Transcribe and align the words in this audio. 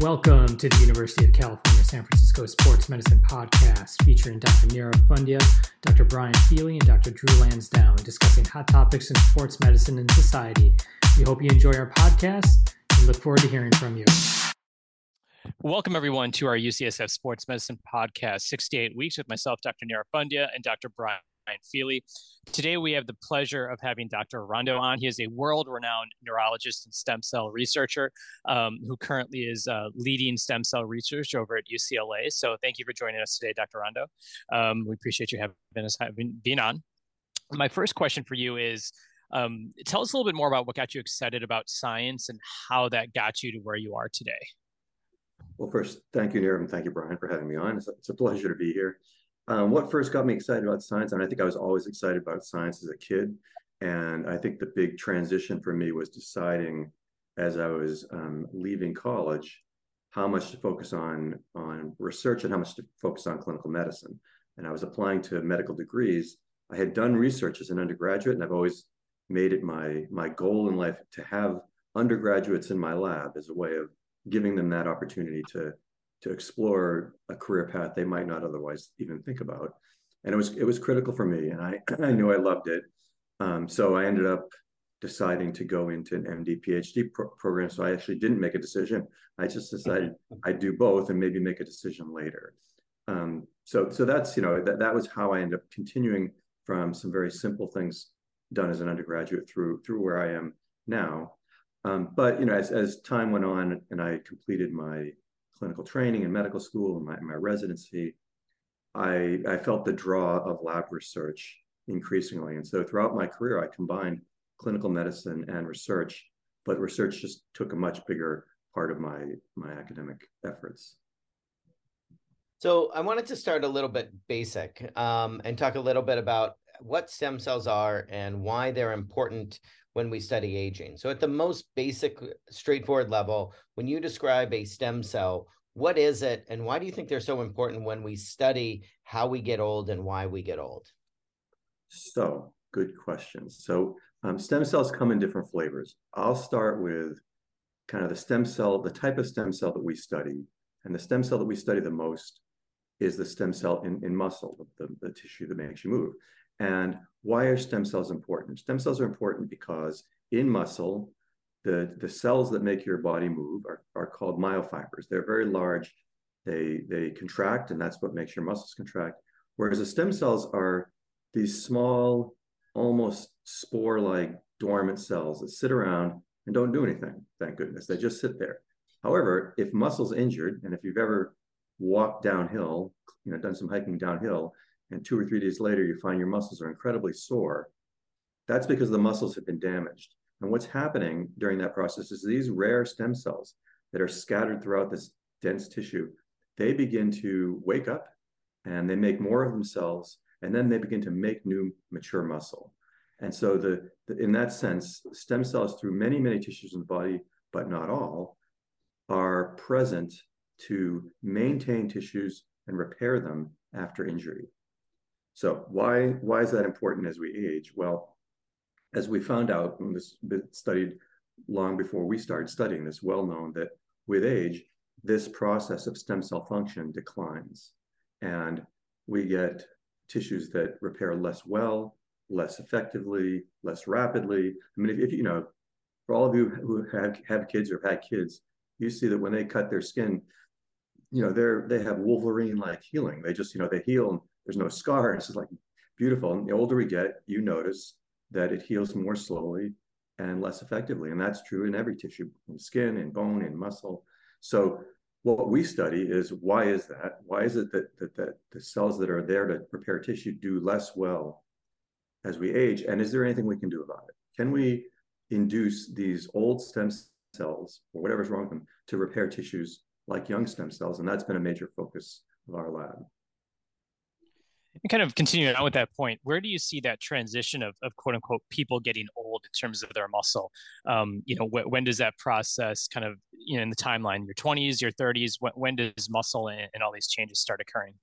Welcome 0.00 0.58
to 0.58 0.68
the 0.68 0.76
University 0.76 1.24
of 1.24 1.32
California 1.32 1.82
San 1.82 2.04
Francisco 2.04 2.44
Sports 2.44 2.90
Medicine 2.90 3.22
Podcast 3.30 4.02
featuring 4.04 4.38
Dr. 4.38 4.66
Nirav 4.66 4.92
Pandya, 5.08 5.42
Dr. 5.80 6.04
Brian 6.04 6.34
Feeley, 6.34 6.72
and 6.72 6.86
Dr. 6.86 7.12
Drew 7.12 7.34
Lansdown 7.40 7.96
discussing 8.04 8.44
hot 8.44 8.68
topics 8.68 9.08
in 9.08 9.16
sports 9.16 9.58
medicine 9.58 9.98
and 9.98 10.10
society. 10.10 10.74
We 11.16 11.24
hope 11.24 11.42
you 11.42 11.48
enjoy 11.48 11.72
our 11.72 11.88
podcast 11.92 12.74
and 12.98 13.06
look 13.06 13.16
forward 13.16 13.40
to 13.40 13.48
hearing 13.48 13.72
from 13.72 13.96
you. 13.96 14.04
Welcome, 15.62 15.96
everyone, 15.96 16.30
to 16.32 16.46
our 16.46 16.58
UCSF 16.58 17.08
Sports 17.08 17.48
Medicine 17.48 17.78
Podcast 17.90 18.42
68 18.42 18.94
Weeks 18.94 19.16
with 19.16 19.30
myself, 19.30 19.60
Dr. 19.62 19.86
Nirav 19.86 20.02
Pandya, 20.14 20.48
and 20.54 20.62
Dr. 20.62 20.90
Brian 20.90 21.20
Brian 21.46 21.58
Feeley. 21.62 22.02
Today, 22.52 22.76
we 22.76 22.92
have 22.92 23.06
the 23.06 23.16
pleasure 23.22 23.66
of 23.66 23.78
having 23.80 24.08
Dr. 24.08 24.46
Rando 24.46 24.80
on. 24.80 24.98
He 24.98 25.06
is 25.06 25.20
a 25.20 25.26
world 25.28 25.68
renowned 25.68 26.10
neurologist 26.22 26.86
and 26.86 26.94
stem 26.94 27.22
cell 27.22 27.50
researcher 27.50 28.10
um, 28.46 28.78
who 28.86 28.96
currently 28.96 29.40
is 29.40 29.66
uh, 29.66 29.88
leading 29.94 30.36
stem 30.36 30.64
cell 30.64 30.84
research 30.84 31.34
over 31.34 31.56
at 31.56 31.64
UCLA. 31.72 32.30
So, 32.30 32.56
thank 32.62 32.78
you 32.78 32.84
for 32.84 32.92
joining 32.92 33.20
us 33.20 33.38
today, 33.38 33.52
Dr. 33.56 33.78
Rando. 33.78 34.06
Um, 34.56 34.84
we 34.86 34.94
appreciate 34.94 35.32
you 35.32 35.38
having 35.38 35.86
us 35.86 35.96
having, 35.98 36.34
being 36.42 36.58
on. 36.58 36.82
My 37.52 37.68
first 37.68 37.94
question 37.94 38.24
for 38.24 38.34
you 38.34 38.56
is 38.56 38.92
um, 39.32 39.72
tell 39.84 40.00
us 40.00 40.12
a 40.12 40.16
little 40.16 40.28
bit 40.28 40.36
more 40.36 40.48
about 40.48 40.66
what 40.66 40.76
got 40.76 40.94
you 40.94 41.00
excited 41.00 41.42
about 41.42 41.68
science 41.68 42.28
and 42.28 42.40
how 42.68 42.88
that 42.90 43.12
got 43.12 43.42
you 43.42 43.52
to 43.52 43.58
where 43.58 43.76
you 43.76 43.94
are 43.94 44.08
today. 44.12 44.32
Well, 45.58 45.70
first, 45.70 46.00
thank 46.12 46.34
you, 46.34 46.54
and 46.54 46.68
thank 46.68 46.84
you, 46.84 46.90
Brian, 46.90 47.16
for 47.16 47.28
having 47.28 47.48
me 47.48 47.56
on. 47.56 47.76
It's 47.76 47.88
a, 47.88 47.92
it's 47.92 48.08
a 48.08 48.14
pleasure 48.14 48.48
to 48.48 48.54
be 48.54 48.72
here. 48.72 48.98
Um, 49.48 49.70
what 49.70 49.90
first 49.90 50.12
got 50.12 50.26
me 50.26 50.34
excited 50.34 50.64
about 50.64 50.82
science, 50.82 51.12
and 51.12 51.22
I 51.22 51.26
think 51.26 51.40
I 51.40 51.44
was 51.44 51.56
always 51.56 51.86
excited 51.86 52.20
about 52.20 52.44
science 52.44 52.82
as 52.82 52.90
a 52.90 52.96
kid, 52.96 53.34
and 53.80 54.28
I 54.28 54.36
think 54.36 54.58
the 54.58 54.72
big 54.74 54.98
transition 54.98 55.60
for 55.60 55.72
me 55.72 55.92
was 55.92 56.08
deciding 56.08 56.90
as 57.36 57.58
I 57.58 57.68
was 57.68 58.06
um, 58.12 58.46
leaving 58.52 58.94
college 58.94 59.62
how 60.10 60.26
much 60.26 60.50
to 60.50 60.56
focus 60.56 60.92
on 60.92 61.38
on 61.54 61.94
research 61.98 62.44
and 62.44 62.52
how 62.52 62.58
much 62.58 62.74
to 62.76 62.84
focus 63.00 63.26
on 63.26 63.38
clinical 63.38 63.70
medicine. 63.70 64.18
And 64.56 64.66
I 64.66 64.72
was 64.72 64.82
applying 64.82 65.20
to 65.22 65.42
medical 65.42 65.74
degrees. 65.74 66.38
I 66.72 66.76
had 66.76 66.94
done 66.94 67.14
research 67.14 67.60
as 67.60 67.70
an 67.70 67.78
undergraduate, 67.78 68.34
and 68.34 68.42
I've 68.42 68.52
always 68.52 68.86
made 69.28 69.52
it 69.52 69.62
my 69.62 70.06
my 70.10 70.28
goal 70.28 70.68
in 70.68 70.76
life 70.76 70.98
to 71.12 71.22
have 71.24 71.60
undergraduates 71.94 72.70
in 72.70 72.78
my 72.78 72.94
lab 72.94 73.36
as 73.36 73.48
a 73.48 73.54
way 73.54 73.76
of 73.76 73.90
giving 74.28 74.56
them 74.56 74.70
that 74.70 74.88
opportunity 74.88 75.42
to 75.52 75.72
to 76.22 76.30
explore 76.30 77.14
a 77.28 77.34
career 77.34 77.68
path 77.68 77.94
they 77.94 78.04
might 78.04 78.26
not 78.26 78.42
otherwise 78.42 78.90
even 78.98 79.22
think 79.22 79.40
about. 79.40 79.74
And 80.24 80.32
it 80.32 80.36
was 80.36 80.56
it 80.56 80.64
was 80.64 80.78
critical 80.78 81.14
for 81.14 81.24
me, 81.24 81.50
and 81.50 81.60
I 81.60 81.80
I 82.02 82.12
knew 82.12 82.32
I 82.32 82.36
loved 82.36 82.68
it. 82.68 82.84
Um, 83.40 83.68
so 83.68 83.96
I 83.96 84.06
ended 84.06 84.26
up 84.26 84.48
deciding 85.00 85.52
to 85.52 85.64
go 85.64 85.90
into 85.90 86.14
an 86.14 86.24
MD 86.24 86.58
PhD 86.66 87.12
pro- 87.12 87.28
program. 87.38 87.68
So 87.68 87.84
I 87.84 87.92
actually 87.92 88.16
didn't 88.16 88.40
make 88.40 88.54
a 88.54 88.58
decision. 88.58 89.06
I 89.38 89.46
just 89.46 89.70
decided 89.70 90.12
I'd 90.44 90.58
do 90.58 90.72
both 90.72 91.10
and 91.10 91.20
maybe 91.20 91.38
make 91.38 91.60
a 91.60 91.64
decision 91.64 92.12
later. 92.12 92.54
Um, 93.08 93.46
so 93.64 93.90
so 93.90 94.04
that's 94.04 94.36
you 94.36 94.42
know 94.42 94.62
that 94.62 94.78
that 94.78 94.94
was 94.94 95.06
how 95.06 95.32
I 95.32 95.40
ended 95.40 95.60
up 95.60 95.70
continuing 95.70 96.32
from 96.64 96.92
some 96.92 97.12
very 97.12 97.30
simple 97.30 97.68
things 97.68 98.10
done 98.52 98.70
as 98.70 98.80
an 98.80 98.88
undergraduate 98.88 99.48
through 99.48 99.82
through 99.82 100.02
where 100.02 100.20
I 100.20 100.32
am 100.32 100.54
now. 100.86 101.32
Um, 101.84 102.08
but 102.16 102.40
you 102.40 102.46
know, 102.46 102.54
as, 102.54 102.72
as 102.72 103.00
time 103.02 103.30
went 103.30 103.44
on 103.44 103.80
and 103.90 104.02
I 104.02 104.18
completed 104.26 104.72
my 104.72 105.10
clinical 105.58 105.84
training 105.84 106.22
in 106.22 106.32
medical 106.32 106.60
school 106.60 106.96
and 106.96 107.06
my, 107.06 107.18
my 107.20 107.34
residency, 107.34 108.14
I, 108.94 109.38
I 109.46 109.56
felt 109.58 109.84
the 109.84 109.92
draw 109.92 110.38
of 110.38 110.60
lab 110.62 110.84
research 110.90 111.58
increasingly. 111.88 112.56
And 112.56 112.66
so 112.66 112.82
throughout 112.82 113.14
my 113.14 113.26
career, 113.26 113.62
I 113.62 113.74
combined 113.74 114.20
clinical 114.58 114.90
medicine 114.90 115.44
and 115.48 115.66
research, 115.66 116.24
but 116.64 116.80
research 116.80 117.20
just 117.20 117.42
took 117.54 117.72
a 117.72 117.76
much 117.76 118.04
bigger 118.06 118.46
part 118.74 118.90
of 118.90 118.98
my, 118.98 119.24
my 119.54 119.72
academic 119.72 120.28
efforts. 120.46 120.96
So 122.58 122.90
I 122.94 123.00
wanted 123.00 123.26
to 123.26 123.36
start 123.36 123.64
a 123.64 123.68
little 123.68 123.90
bit 123.90 124.10
basic 124.28 124.90
um, 124.98 125.42
and 125.44 125.58
talk 125.58 125.74
a 125.74 125.80
little 125.80 126.02
bit 126.02 126.16
about 126.16 126.56
what 126.80 127.10
stem 127.10 127.38
cells 127.38 127.66
are 127.66 128.06
and 128.10 128.42
why 128.42 128.70
they're 128.70 128.92
important 128.92 129.60
when 129.92 130.10
we 130.10 130.20
study 130.20 130.56
aging. 130.56 130.96
So, 130.96 131.08
at 131.08 131.20
the 131.20 131.28
most 131.28 131.64
basic, 131.74 132.18
straightforward 132.50 133.10
level, 133.10 133.54
when 133.74 133.86
you 133.86 134.00
describe 134.00 134.52
a 134.52 134.64
stem 134.64 135.02
cell, 135.02 135.48
what 135.74 135.98
is 135.98 136.22
it 136.22 136.44
and 136.48 136.64
why 136.64 136.78
do 136.78 136.86
you 136.86 136.92
think 136.92 137.08
they're 137.08 137.20
so 137.20 137.42
important 137.42 137.84
when 137.84 138.02
we 138.02 138.16
study 138.16 138.82
how 139.04 139.26
we 139.26 139.40
get 139.40 139.60
old 139.60 139.90
and 139.90 140.04
why 140.04 140.26
we 140.26 140.42
get 140.42 140.58
old? 140.58 140.86
So, 141.88 142.52
good 142.72 142.92
questions. 143.02 143.64
So, 143.64 143.96
um, 144.22 144.38
stem 144.38 144.64
cells 144.64 144.90
come 144.90 145.12
in 145.12 145.18
different 145.18 145.50
flavors. 145.50 145.96
I'll 146.14 146.34
start 146.34 146.82
with 146.82 147.18
kind 147.88 148.04
of 148.04 148.10
the 148.10 148.16
stem 148.16 148.44
cell, 148.44 148.82
the 148.82 148.90
type 148.90 149.18
of 149.18 149.26
stem 149.26 149.52
cell 149.52 149.72
that 149.72 149.84
we 149.84 149.94
study. 149.94 150.44
And 150.84 150.94
the 150.94 150.98
stem 150.98 151.22
cell 151.22 151.38
that 151.38 151.44
we 151.44 151.56
study 151.56 151.80
the 151.80 151.90
most 151.90 152.40
is 153.00 153.16
the 153.16 153.24
stem 153.24 153.52
cell 153.52 153.82
in, 153.84 154.00
in 154.04 154.14
muscle, 154.14 154.66
the, 154.78 154.88
the 155.00 155.12
tissue 155.12 155.46
that 155.48 155.56
makes 155.56 155.84
you 155.84 155.90
move. 155.90 156.12
And 156.60 156.98
why 157.22 157.44
are 157.44 157.56
stem 157.56 157.84
cells 157.84 158.10
important? 158.10 158.58
Stem 158.58 158.78
cells 158.78 159.00
are 159.00 159.06
important 159.06 159.50
because 159.50 160.04
in 160.32 160.48
muscle, 160.48 161.10
the, 161.64 161.94
the 161.98 162.08
cells 162.08 162.50
that 162.50 162.62
make 162.62 162.86
your 162.86 162.98
body 162.98 163.28
move 163.28 163.64
are, 163.66 163.82
are 163.94 164.06
called 164.06 164.38
myofibers. 164.38 165.08
They're 165.10 165.26
very 165.26 165.46
large. 165.46 165.92
They, 166.44 166.82
they 166.88 167.10
contract, 167.10 167.72
and 167.72 167.80
that's 167.80 168.00
what 168.00 168.14
makes 168.14 168.36
your 168.36 168.44
muscles 168.44 168.74
contract. 168.76 169.20
Whereas 169.56 169.78
the 169.78 169.86
stem 169.86 170.12
cells 170.12 170.46
are 170.54 170.90
these 171.34 171.64
small, 171.64 172.36
almost 172.74 173.30
spore 173.44 174.00
like 174.00 174.32
dormant 174.60 175.00
cells 175.00 175.40
that 175.40 175.50
sit 175.50 175.72
around 175.72 176.20
and 176.46 176.54
don't 176.54 176.72
do 176.72 176.84
anything, 176.84 177.22
thank 177.40 177.56
goodness. 177.56 177.86
They 177.86 177.96
just 177.96 178.20
sit 178.20 178.38
there. 178.38 178.60
However, 179.02 179.54
if 179.58 179.72
muscle's 179.72 180.12
injured, 180.12 180.62
and 180.64 180.72
if 180.72 180.80
you've 180.84 180.96
ever 180.96 181.34
walked 181.78 182.22
downhill, 182.22 182.92
you 183.24 183.32
know, 183.32 183.38
done 183.38 183.54
some 183.54 183.68
hiking 183.68 183.98
downhill, 183.98 184.52
and 184.90 185.04
two 185.04 185.18
or 185.18 185.24
three 185.24 185.40
days 185.40 185.60
later 185.60 185.84
you 185.84 185.98
find 185.98 186.18
your 186.18 186.28
muscles 186.28 186.60
are 186.60 186.70
incredibly 186.70 187.12
sore, 187.12 187.68
that's 188.48 188.66
because 188.66 188.90
the 188.90 188.98
muscles 188.98 189.34
have 189.34 189.46
been 189.46 189.58
damaged. 189.58 190.14
And 190.40 190.50
what's 190.50 190.66
happening 190.66 191.28
during 191.38 191.58
that 191.58 191.74
process 191.74 192.12
is 192.12 192.22
these 192.22 192.50
rare 192.50 192.84
stem 192.84 193.14
cells 193.14 193.54
that 193.92 194.02
are 194.02 194.08
scattered 194.08 194.62
throughout 194.62 194.90
this 194.90 195.12
dense 195.42 195.68
tissue, 195.68 196.08
they 196.58 196.72
begin 196.72 197.10
to 197.10 197.60
wake 197.64 197.88
up 197.88 198.06
and 198.64 198.88
they 198.88 198.96
make 198.96 199.20
more 199.20 199.44
of 199.44 199.52
themselves, 199.52 200.18
and 200.42 200.54
then 200.54 200.68
they 200.68 200.78
begin 200.78 201.00
to 201.02 201.10
make 201.10 201.46
new 201.46 201.74
mature 201.90 202.22
muscle. 202.22 202.72
And 203.20 203.34
so, 203.34 203.56
the, 203.56 203.88
the, 204.08 204.18
in 204.18 204.32
that 204.32 204.52
sense, 204.52 205.02
stem 205.12 205.44
cells 205.44 205.80
through 205.80 205.92
many, 205.92 206.18
many 206.18 206.38
tissues 206.38 206.74
in 206.74 206.80
the 206.80 206.86
body, 206.86 207.20
but 207.52 207.70
not 207.70 207.88
all, 207.88 208.36
are 209.08 209.54
present 209.56 210.12
to 210.66 211.10
maintain 211.22 211.88
tissues 211.88 212.44
and 212.66 212.76
repair 212.76 213.20
them 213.20 213.50
after 213.74 214.06
injury. 214.06 214.48
So 215.36 215.66
why 215.68 216.12
why 216.22 216.40
is 216.40 216.50
that 216.52 216.64
important 216.64 217.06
as 217.06 217.18
we 217.18 217.28
age? 217.36 217.72
Well, 217.76 218.16
as 218.94 219.06
we 219.06 219.20
found 219.20 219.50
out, 219.50 219.78
and 219.80 219.94
this 219.94 220.16
studied 220.52 220.94
long 221.46 221.76
before 221.76 222.06
we 222.06 222.16
started 222.16 222.48
studying 222.48 222.86
this, 222.86 223.02
well 223.02 223.26
known 223.26 223.52
that 223.52 223.68
with 224.06 224.24
age, 224.24 224.64
this 225.04 225.28
process 225.28 225.86
of 225.86 225.98
stem 225.98 226.22
cell 226.22 226.46
function 226.46 226.90
declines, 226.90 227.72
and 228.22 228.64
we 229.06 229.26
get 229.26 229.66
tissues 230.08 230.48
that 230.50 230.78
repair 230.80 231.14
less 231.14 231.44
well, 231.44 231.98
less 232.30 232.58
effectively, 232.58 233.44
less 233.62 233.86
rapidly. 233.86 234.54
I 234.54 234.80
mean, 234.80 234.98
if, 234.98 235.10
if 235.10 235.12
you 235.12 235.22
know, 235.22 235.48
for 236.06 236.14
all 236.14 236.24
of 236.24 236.34
you 236.34 236.48
who 236.48 236.86
have 236.92 237.20
have 237.28 237.48
kids 237.48 237.70
or 237.70 237.78
have 237.82 237.90
had 237.90 238.08
kids, 238.08 238.40
you 238.78 238.88
see 238.88 239.08
that 239.08 239.18
when 239.18 239.32
they 239.32 239.44
cut 239.44 239.68
their 239.68 239.82
skin, 239.82 240.22
you 241.12 241.20
know, 241.20 241.30
they're 241.30 241.66
they 241.68 241.82
have 241.82 241.98
Wolverine 241.98 242.56
like 242.56 242.82
healing. 242.82 243.20
They 243.20 243.34
just 243.34 243.54
you 243.54 243.60
know 243.60 243.68
they 243.70 243.82
heal 243.84 244.24
there's 244.46 244.56
no 244.56 244.68
scar. 244.68 245.14
It's 245.14 245.34
like 245.34 245.48
beautiful. 245.98 246.32
And 246.32 246.48
the 246.48 246.52
older 246.52 246.76
we 246.76 246.86
get, 246.86 247.16
you 247.26 247.42
notice 247.42 247.94
that 248.30 248.52
it 248.52 248.62
heals 248.62 248.94
more 248.94 249.16
slowly 249.16 249.72
and 250.18 250.40
less 250.40 250.62
effectively. 250.62 251.10
And 251.10 251.20
that's 251.20 251.42
true 251.42 251.66
in 251.66 251.74
every 251.74 251.96
tissue, 251.96 252.30
in 252.48 252.58
skin, 252.58 252.96
in 252.96 253.10
bone, 253.10 253.42
in 253.42 253.56
muscle. 253.56 254.04
So 254.40 254.80
what 255.24 255.50
we 255.50 255.64
study 255.64 256.02
is 256.02 256.32
why 256.32 256.64
is 256.64 256.86
that? 256.86 257.18
Why 257.24 257.42
is 257.42 257.56
it 257.56 257.72
that, 257.72 257.96
that, 257.98 258.14
that 258.16 258.38
the 258.52 258.60
cells 258.60 258.98
that 258.98 259.10
are 259.10 259.22
there 259.22 259.46
to 259.46 259.62
repair 259.72 259.98
tissue 259.98 260.32
do 260.32 260.60
less 260.60 260.94
well 260.94 261.42
as 262.24 262.38
we 262.38 262.54
age? 262.54 262.82
And 262.82 263.00
is 263.00 263.10
there 263.10 263.24
anything 263.24 263.46
we 263.46 263.56
can 263.56 263.68
do 263.68 263.82
about 263.82 264.04
it? 264.08 264.14
Can 264.36 264.52
we 264.52 264.86
induce 265.30 265.92
these 265.92 266.28
old 266.34 266.62
stem 266.62 266.90
cells 267.34 267.80
or 267.92 268.02
whatever's 268.02 268.28
wrong 268.28 268.42
with 268.42 268.50
them 268.50 268.66
to 268.86 268.96
repair 268.96 269.26
tissues 269.26 269.82
like 270.06 270.28
young 270.28 270.46
stem 270.46 270.70
cells? 270.70 271.00
And 271.00 271.08
that's 271.08 271.24
been 271.24 271.36
a 271.36 271.40
major 271.40 271.70
focus 271.74 272.22
of 272.48 272.54
our 272.54 272.70
lab 272.70 273.04
kind 274.88 275.02
of 275.02 275.14
continuing 275.14 275.54
on 275.54 275.64
with 275.64 275.74
that 275.74 275.92
point, 275.96 276.20
where 276.22 276.40
do 276.40 276.48
you 276.48 276.58
see 276.58 276.80
that 276.80 277.00
transition 277.00 277.62
of, 277.62 277.74
of 277.82 277.94
quote 277.96 278.14
unquote 278.14 278.42
people 278.50 278.80
getting 278.80 279.06
old 279.16 279.42
in 279.44 279.50
terms 279.58 279.82
of 279.82 279.92
their 279.94 280.08
muscle? 280.08 280.50
Um, 280.86 281.22
you 281.24 281.36
know, 281.36 281.46
wh- 281.46 281.70
when 281.70 281.84
does 281.84 281.98
that 281.98 282.16
process 282.18 282.88
kind 282.88 283.04
of, 283.04 283.18
you 283.32 283.56
know, 283.56 283.62
in 283.62 283.70
the 283.70 283.76
timeline, 283.76 284.26
your 284.26 284.34
20s, 284.34 284.80
your 284.80 284.92
30s, 284.92 285.34
when, 285.40 285.52
when 285.54 285.76
does 285.76 286.08
muscle 286.10 286.48
and, 286.48 286.68
and, 286.74 286.82
all 286.82 286.92
these 286.92 287.08
changes 287.08 287.40
start 287.40 287.60
occurring? 287.60 287.94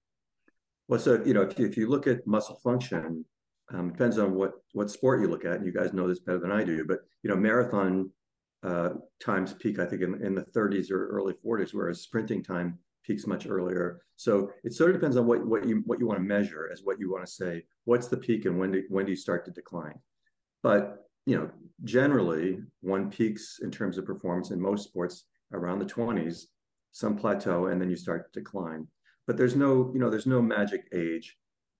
Well, 0.87 0.99
so, 0.99 1.21
you 1.25 1.33
know, 1.33 1.41
if 1.41 1.57
you, 1.57 1.65
if 1.65 1.77
you 1.77 1.87
look 1.89 2.07
at 2.07 2.25
muscle 2.27 2.59
function, 2.63 3.25
um, 3.73 3.91
depends 3.91 4.17
on 4.17 4.35
what, 4.35 4.53
what 4.73 4.91
sport 4.91 5.21
you 5.21 5.27
look 5.27 5.45
at, 5.45 5.53
and 5.53 5.65
you 5.65 5.71
guys 5.71 5.93
know 5.93 6.07
this 6.07 6.19
better 6.19 6.39
than 6.39 6.51
I 6.51 6.63
do, 6.63 6.85
but, 6.85 6.99
you 7.23 7.29
know, 7.29 7.35
marathon 7.35 8.09
uh, 8.63 8.89
times 9.21 9.53
peak, 9.53 9.79
I 9.79 9.85
think, 9.85 10.01
in, 10.01 10.21
in 10.23 10.35
the 10.35 10.43
30s 10.43 10.91
or 10.91 11.07
early 11.07 11.33
40s, 11.45 11.73
whereas 11.73 12.01
sprinting 12.01 12.43
time 12.43 12.79
peaks 13.03 13.27
much 13.27 13.47
earlier. 13.47 14.01
So 14.15 14.51
it 14.63 14.73
sort 14.73 14.91
of 14.91 14.97
depends 14.97 15.17
on 15.17 15.25
what, 15.25 15.45
what 15.45 15.65
you 15.65 15.83
what 15.85 15.99
you 15.99 16.07
want 16.07 16.19
to 16.19 16.25
measure 16.25 16.69
as 16.71 16.81
what 16.83 16.99
you 16.99 17.11
want 17.11 17.25
to 17.25 17.31
say. 17.31 17.63
What's 17.85 18.07
the 18.07 18.17
peak 18.17 18.45
and 18.45 18.59
when 18.59 18.71
do 18.71 18.83
when 18.89 19.05
do 19.05 19.11
you 19.11 19.17
start 19.17 19.45
to 19.45 19.51
decline? 19.51 19.99
But 20.61 21.05
you 21.25 21.37
know, 21.37 21.49
generally, 21.83 22.61
one 22.81 23.09
peaks 23.09 23.59
in 23.61 23.71
terms 23.71 23.97
of 23.97 24.05
performance 24.05 24.51
in 24.51 24.61
most 24.61 24.89
sports 24.89 25.25
around 25.53 25.79
the 25.79 25.85
20s, 25.85 26.45
some 26.91 27.15
plateau, 27.15 27.67
and 27.67 27.81
then 27.81 27.89
you 27.89 27.95
start 27.95 28.31
to 28.31 28.39
decline. 28.39 28.87
But 29.25 29.37
there's 29.37 29.55
no, 29.55 29.89
you 29.93 29.99
know, 29.99 30.09
there's 30.09 30.25
no 30.27 30.41
magic 30.41 30.87
age 30.93 31.37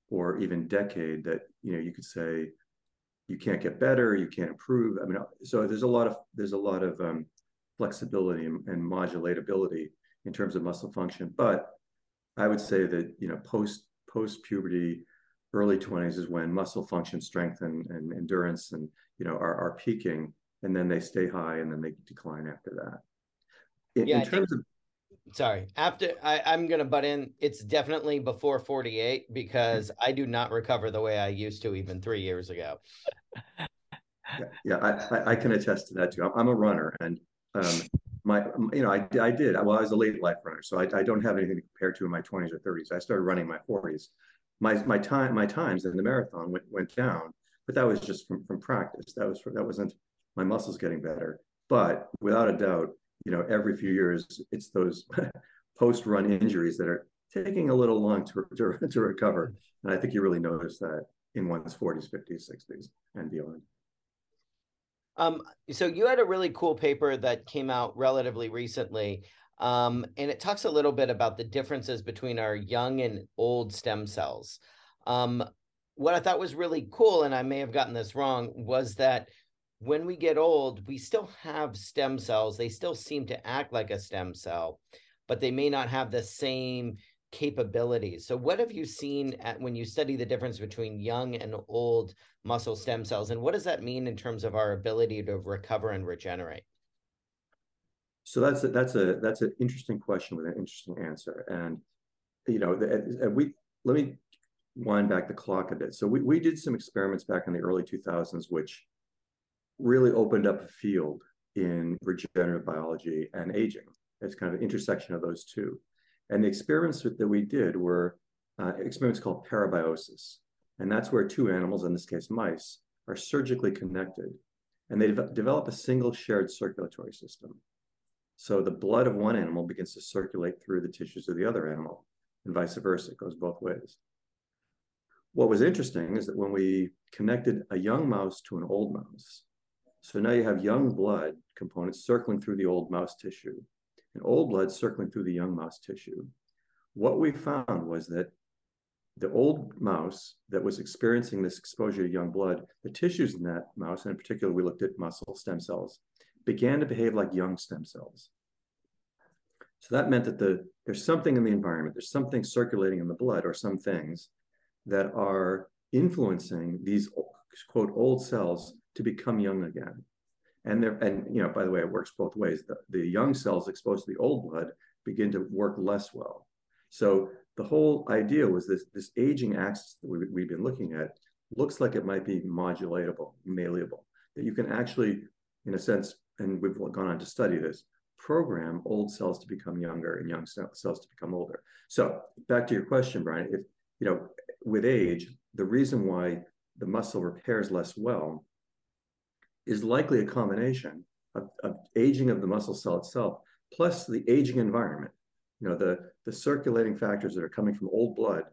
or 0.09 0.37
even 0.39 0.67
decade 0.67 1.23
that 1.25 1.41
you 1.61 1.73
know 1.73 1.79
you 1.79 1.91
could 1.91 2.05
say 2.05 2.49
you 3.27 3.37
can't 3.37 3.61
get 3.61 3.79
better, 3.79 4.15
you 4.15 4.27
can't 4.27 4.51
improve. 4.51 4.97
I 5.01 5.05
mean, 5.05 5.17
so 5.43 5.65
there's 5.65 5.83
a 5.83 5.87
lot 5.87 6.07
of 6.07 6.15
there's 6.35 6.53
a 6.53 6.57
lot 6.57 6.83
of 6.83 6.99
um, 7.01 7.25
flexibility 7.77 8.45
and, 8.45 8.65
and 8.67 8.81
modulatability 8.81 9.89
in 10.25 10.33
terms 10.33 10.55
of 10.55 10.63
muscle 10.63 10.91
function. 10.91 11.33
But 11.35 11.69
I 12.37 12.47
would 12.47 12.61
say 12.61 12.85
that 12.85 13.13
you 13.19 13.27
know 13.27 13.37
post 13.37 13.85
post 14.09 14.43
puberty, 14.43 15.05
early 15.53 15.77
20s 15.77 16.17
is 16.17 16.29
when 16.29 16.51
muscle 16.53 16.85
function, 16.85 17.21
strength, 17.21 17.61
and, 17.61 17.89
and 17.89 18.13
endurance, 18.13 18.71
and 18.71 18.87
you 19.19 19.25
know 19.25 19.33
are, 19.33 19.55
are 19.55 19.77
peaking, 19.83 20.33
and 20.63 20.75
then 20.75 20.87
they 20.87 20.99
stay 20.99 21.27
high, 21.27 21.57
and 21.57 21.71
then 21.71 21.81
they 21.81 21.93
decline 22.07 22.47
after 22.47 22.71
that. 22.71 22.99
In, 24.01 24.07
yeah, 24.07 24.17
in 24.17 24.25
terms 24.25 24.49
think, 24.49 24.61
of 24.61 24.65
sorry 25.31 25.67
after 25.77 26.11
I, 26.21 26.41
i'm 26.45 26.67
gonna 26.67 26.85
butt 26.85 27.05
in 27.05 27.31
it's 27.39 27.63
definitely 27.63 28.19
before 28.19 28.59
48 28.59 29.33
because 29.33 29.91
i 30.01 30.11
do 30.11 30.25
not 30.27 30.51
recover 30.51 30.91
the 30.91 31.01
way 31.01 31.17
i 31.17 31.27
used 31.27 31.61
to 31.61 31.75
even 31.75 32.01
three 32.01 32.21
years 32.21 32.49
ago 32.49 32.79
yeah, 34.39 34.45
yeah 34.65 34.77
I, 34.77 35.31
I 35.31 35.35
can 35.35 35.51
attest 35.53 35.87
to 35.89 35.93
that 35.95 36.11
too 36.13 36.29
i'm 36.35 36.47
a 36.47 36.53
runner 36.53 36.95
and 36.99 37.19
um 37.55 37.81
my 38.23 38.45
you 38.71 38.83
know 38.83 38.91
i, 38.91 39.05
I 39.19 39.31
did. 39.31 39.55
Well 39.55 39.77
i 39.77 39.81
was 39.81 39.91
a 39.91 39.95
late 39.95 40.21
life 40.21 40.37
runner 40.45 40.61
so 40.61 40.79
I, 40.79 40.83
I 40.97 41.03
don't 41.03 41.23
have 41.23 41.37
anything 41.37 41.57
to 41.57 41.61
compare 41.61 41.91
to 41.91 42.05
in 42.05 42.11
my 42.11 42.21
20s 42.21 42.51
or 42.53 42.59
30s 42.59 42.91
i 42.91 42.99
started 42.99 43.23
running 43.23 43.43
in 43.43 43.49
my 43.49 43.59
40s 43.69 44.07
my 44.59 44.75
my 44.83 44.97
time 44.97 45.33
my 45.35 45.45
times 45.45 45.85
in 45.85 45.95
the 45.95 46.03
marathon 46.03 46.51
went, 46.51 46.65
went 46.71 46.95
down 46.95 47.33
but 47.65 47.75
that 47.75 47.87
was 47.87 47.99
just 47.99 48.27
from, 48.27 48.43
from 48.45 48.59
practice. 48.59 49.13
That 49.15 49.27
was 49.27 49.41
that 49.45 49.63
wasn't 49.63 49.93
my 50.35 50.43
muscles 50.43 50.77
getting 50.77 51.01
better. 51.01 51.39
But 51.69 52.09
without 52.21 52.49
a 52.49 52.57
doubt 52.57 52.89
you 53.25 53.31
know, 53.31 53.45
every 53.49 53.77
few 53.77 53.91
years, 53.91 54.41
it's 54.51 54.69
those 54.69 55.05
post-run 55.79 56.29
injuries 56.29 56.77
that 56.77 56.89
are 56.89 57.07
taking 57.33 57.69
a 57.69 57.73
little 57.73 58.01
long 58.01 58.25
to, 58.25 58.45
to, 58.57 58.87
to 58.91 59.01
recover. 59.01 59.53
And 59.83 59.93
I 59.93 59.97
think 59.97 60.13
you 60.13 60.21
really 60.21 60.39
notice 60.39 60.77
that 60.79 61.05
in 61.35 61.47
one's 61.47 61.73
40s, 61.73 62.09
50s, 62.09 62.51
60s, 62.51 62.87
and 63.15 63.31
beyond. 63.31 63.61
Um, 65.18 65.42
so 65.71 65.86
you 65.86 66.07
had 66.07 66.19
a 66.19 66.25
really 66.25 66.50
cool 66.50 66.75
paper 66.75 67.15
that 67.18 67.45
came 67.45 67.69
out 67.69 67.95
relatively 67.98 68.50
recently, 68.50 69.24
um, 69.60 70.06
and 70.18 70.31
it 70.31 70.39
talks 70.39 70.65
a 70.65 70.71
little 70.71 70.92
bit 70.92 71.10
about 71.10 71.38
the 71.38 71.44
differences 71.44 72.01
between 72.01 72.39
our 72.39 72.56
young 72.56 73.01
and 73.01 73.27
old 73.38 73.74
stem 73.74 74.07
cells. 74.07 74.60
Um, 75.06 75.44
what 75.95 76.15
I 76.15 76.19
thought 76.19 76.39
was 76.39 76.56
really 76.56 76.88
cool, 76.92 77.24
and 77.24 77.36
I 77.36 77.44
may 77.44 77.60
have 77.60 77.71
gotten 77.71 77.94
this 77.94 78.15
wrong, 78.15 78.51
was 78.56 78.95
that 78.95 79.27
when 79.80 80.06
we 80.06 80.15
get 80.15 80.38
old, 80.38 80.88
we 80.88 80.98
still 80.98 81.30
have 81.42 81.77
stem 81.77 82.18
cells. 82.18 82.57
They 82.57 82.69
still 82.69 82.95
seem 82.95 83.27
to 83.27 83.48
act 83.48 83.74
like 83.74 83.92
a 83.92 84.00
stem 84.00 84.33
cell, 84.33 84.80
but 85.27 85.42
they 85.42 85.51
may 85.51 85.69
not 85.69 85.89
have 85.89 86.10
the 86.10 86.24
same 86.24 86.98
capabilities. 87.33 88.25
So, 88.25 88.38
what 88.38 88.59
have 88.59 88.71
you 88.71 88.85
seen 88.85 89.33
at, 89.41 89.59
when 89.59 89.75
you 89.75 89.83
study 89.83 90.15
the 90.15 90.25
difference 90.25 90.59
between 90.59 91.00
young 91.00 91.35
and 91.35 91.56
old 91.68 92.13
muscle 92.45 92.75
stem 92.75 93.03
cells, 93.03 93.31
and 93.31 93.41
what 93.41 93.53
does 93.53 93.63
that 93.65 93.83
mean 93.83 94.07
in 94.07 94.15
terms 94.15 94.44
of 94.45 94.56
our 94.56 94.74
ability 94.74 95.24
to 95.24 95.38
recover 95.39 95.89
and 95.89 96.07
regenerate? 96.07 96.63
So 98.24 98.39
that's 98.39 98.63
a, 98.63 98.69
that's 98.69 98.95
a 98.95 99.15
that's 99.15 99.41
an 99.41 99.53
interesting 99.59 100.00
question 100.00 100.38
with 100.38 100.45
an 100.45 100.53
interesting 100.53 100.95
answer, 101.03 101.44
and 101.50 101.80
you 102.47 102.59
know, 102.59 102.75
the, 102.75 103.30
we 103.33 103.53
let 103.83 103.95
me 103.95 104.15
wind 104.75 105.09
back 105.09 105.27
the 105.27 105.33
clock 105.33 105.71
a 105.71 105.75
bit. 105.75 105.94
So 105.95 106.07
we 106.07 106.21
we 106.21 106.39
did 106.39 106.57
some 106.57 106.75
experiments 106.75 107.25
back 107.25 107.47
in 107.47 107.53
the 107.53 107.59
early 107.59 107.83
2000s, 107.83 108.45
which 108.50 108.86
really 109.79 110.12
opened 110.12 110.47
up 110.47 110.63
a 110.63 110.68
field 110.68 111.24
in 111.56 111.97
regenerative 112.03 112.65
biology 112.65 113.27
and 113.33 113.56
aging. 113.56 113.88
It's 114.21 114.36
kind 114.36 114.53
of 114.53 114.59
an 114.59 114.63
intersection 114.63 115.15
of 115.15 115.21
those 115.21 115.44
two. 115.44 115.79
And 116.29 116.43
the 116.43 116.47
experiments 116.47 117.01
that 117.03 117.27
we 117.27 117.41
did 117.41 117.75
were 117.75 118.17
uh, 118.59 118.73
experiments 118.79 119.19
called 119.19 119.47
parabiosis. 119.47 120.37
And 120.79 120.91
that's 120.91 121.11
where 121.11 121.27
two 121.27 121.51
animals, 121.51 121.83
in 121.83 121.93
this 121.93 122.05
case 122.05 122.29
mice, 122.29 122.79
are 123.07 123.15
surgically 123.15 123.71
connected. 123.71 124.33
And 124.89 125.01
they 125.01 125.11
de 125.11 125.27
develop 125.33 125.67
a 125.67 125.71
single 125.71 126.13
shared 126.13 126.51
circulatory 126.51 127.13
system. 127.13 127.59
So 128.35 128.61
the 128.61 128.71
blood 128.71 129.07
of 129.07 129.15
one 129.15 129.35
animal 129.35 129.65
begins 129.65 129.93
to 129.93 130.01
circulate 130.01 130.55
through 130.61 130.81
the 130.81 130.91
tissues 130.91 131.29
of 131.29 131.37
the 131.37 131.45
other 131.45 131.71
animal, 131.71 132.05
and 132.45 132.53
vice 132.53 132.75
versa. 132.75 133.11
It 133.11 133.17
goes 133.17 133.35
both 133.35 133.61
ways. 133.61 133.97
What 135.33 135.49
was 135.49 135.61
interesting 135.61 136.17
is 136.17 136.25
that 136.27 136.37
when 136.37 136.51
we 136.51 136.91
connected 137.11 137.63
a 137.71 137.77
young 137.77 138.07
mouse 138.07 138.41
to 138.49 138.57
an 138.57 138.65
old 138.69 138.93
mouse, 138.93 139.43
so 140.01 140.19
now 140.19 140.31
you 140.31 140.43
have 140.43 140.63
young 140.63 140.89
blood 140.89 141.35
components 141.55 142.05
circling 142.05 142.41
through 142.41 142.57
the 142.57 142.65
old 142.65 142.91
mouse 142.91 143.15
tissue 143.15 143.61
and 144.13 144.24
old 144.24 144.50
blood 144.50 144.71
circling 144.71 145.10
through 145.10 145.24
the 145.24 145.33
young 145.33 145.56
mouse 145.56 145.80
tissue. 145.80 146.25
What 146.94 147.19
we 147.19 147.31
found 147.31 147.88
was 147.88 148.07
that 148.07 148.31
the 149.18 149.31
old 149.31 149.80
mouse 149.80 150.36
that 150.50 150.63
was 150.63 150.80
experiencing 150.80 151.42
this 151.42 151.60
exposure 151.60 152.06
to 152.06 152.12
young 152.12 152.31
blood, 152.31 152.65
the 152.83 152.89
tissues 152.89 153.36
in 153.36 153.44
that 153.44 153.68
mouse, 153.77 154.06
and 154.06 154.12
in 154.12 154.18
particular, 154.18 154.51
we 154.54 154.63
looked 154.63 154.81
at 154.81 154.98
muscle 154.98 155.36
stem 155.36 155.60
cells, 155.60 156.00
began 156.45 156.80
to 156.80 156.86
behave 156.86 157.13
like 157.13 157.33
young 157.33 157.57
stem 157.57 157.86
cells. 157.86 158.30
So 159.80 159.95
that 159.95 160.10
meant 160.10 160.25
that 160.25 160.39
the, 160.39 160.65
there's 160.86 161.06
something 161.06 161.36
in 161.38 161.44
the 161.44 161.51
environment, 161.51 161.95
there's 161.95 162.10
something 162.10 162.44
circulating 162.44 163.00
in 163.00 163.07
the 163.07 163.13
blood 163.13 163.45
or 163.45 163.54
some 163.54 163.77
things 163.77 164.30
that 164.86 165.07
are 165.13 165.68
influencing 165.92 166.80
these 166.83 167.10
quote 167.69 167.92
old 167.95 168.25
cells 168.25 168.74
to 168.95 169.04
become 169.04 169.39
young 169.39 169.65
again. 169.65 170.04
And 170.65 170.81
there, 170.81 170.94
and 171.00 171.27
you 171.33 171.42
know, 171.42 171.50
by 171.50 171.65
the 171.65 171.71
way, 171.71 171.81
it 171.81 171.92
works 171.92 172.13
both 172.18 172.36
ways. 172.36 172.63
The, 172.68 172.75
the 172.89 173.06
young 173.06 173.33
cells 173.33 173.68
exposed 173.68 174.06
to 174.06 174.13
the 174.13 174.19
old 174.19 174.50
blood 174.50 174.68
begin 175.06 175.31
to 175.33 175.48
work 175.51 175.75
less 175.77 176.13
well. 176.13 176.48
So 176.89 177.30
the 177.57 177.63
whole 177.63 178.07
idea 178.10 178.48
was 178.48 178.68
this 178.68 178.86
this 178.94 179.12
aging 179.18 179.56
axis 179.56 179.98
that 180.01 180.10
we, 180.10 180.19
we've 180.31 180.50
been 180.50 180.63
looking 180.63 180.94
at 180.94 181.18
looks 181.56 181.80
like 181.80 181.95
it 181.95 182.06
might 182.06 182.25
be 182.25 182.42
modulatable, 182.42 183.33
malleable. 183.45 184.06
That 184.36 184.45
you 184.45 184.54
can 184.54 184.71
actually, 184.71 185.21
in 185.65 185.75
a 185.75 185.80
sense, 185.80 186.15
and 186.39 186.62
we've 186.62 186.77
gone 186.92 187.07
on 187.07 187.19
to 187.19 187.25
study 187.25 187.57
this, 187.57 187.83
program 188.18 188.81
old 188.86 189.12
cells 189.12 189.39
to 189.39 189.48
become 189.48 189.77
younger 189.77 190.15
and 190.15 190.30
young 190.30 190.45
cells 190.45 191.00
to 191.00 191.07
become 191.10 191.33
older. 191.33 191.62
So 191.89 192.22
back 192.48 192.65
to 192.67 192.74
your 192.74 192.86
question, 192.86 193.24
Brian, 193.24 193.50
if 193.51 193.62
you 194.00 194.08
know, 194.08 194.27
with 194.63 194.86
age, 194.86 195.27
the 195.53 195.65
reason 195.65 196.08
why 196.08 196.39
the 196.77 196.86
muscle 196.86 197.22
repairs 197.22 197.70
less 197.70 197.96
well 197.98 198.46
is 199.65 199.84
likely 199.84 200.20
a 200.20 200.25
combination 200.25 201.03
of, 201.36 201.50
of 201.63 201.77
aging 201.96 202.29
of 202.29 202.41
the 202.41 202.48
muscle 202.48 202.74
cell 202.74 202.98
itself 202.98 203.39
plus 203.74 204.05
the 204.05 204.24
aging 204.29 204.58
environment. 204.58 205.12
You 205.60 205.70
know, 205.70 205.77
the, 205.77 206.00
the 206.25 206.32
circulating 206.32 206.98
factors 206.98 207.36
that 207.36 207.43
are 207.43 207.50
coming 207.50 207.74
from 207.74 207.89
old 207.91 208.15
blood 208.15 208.43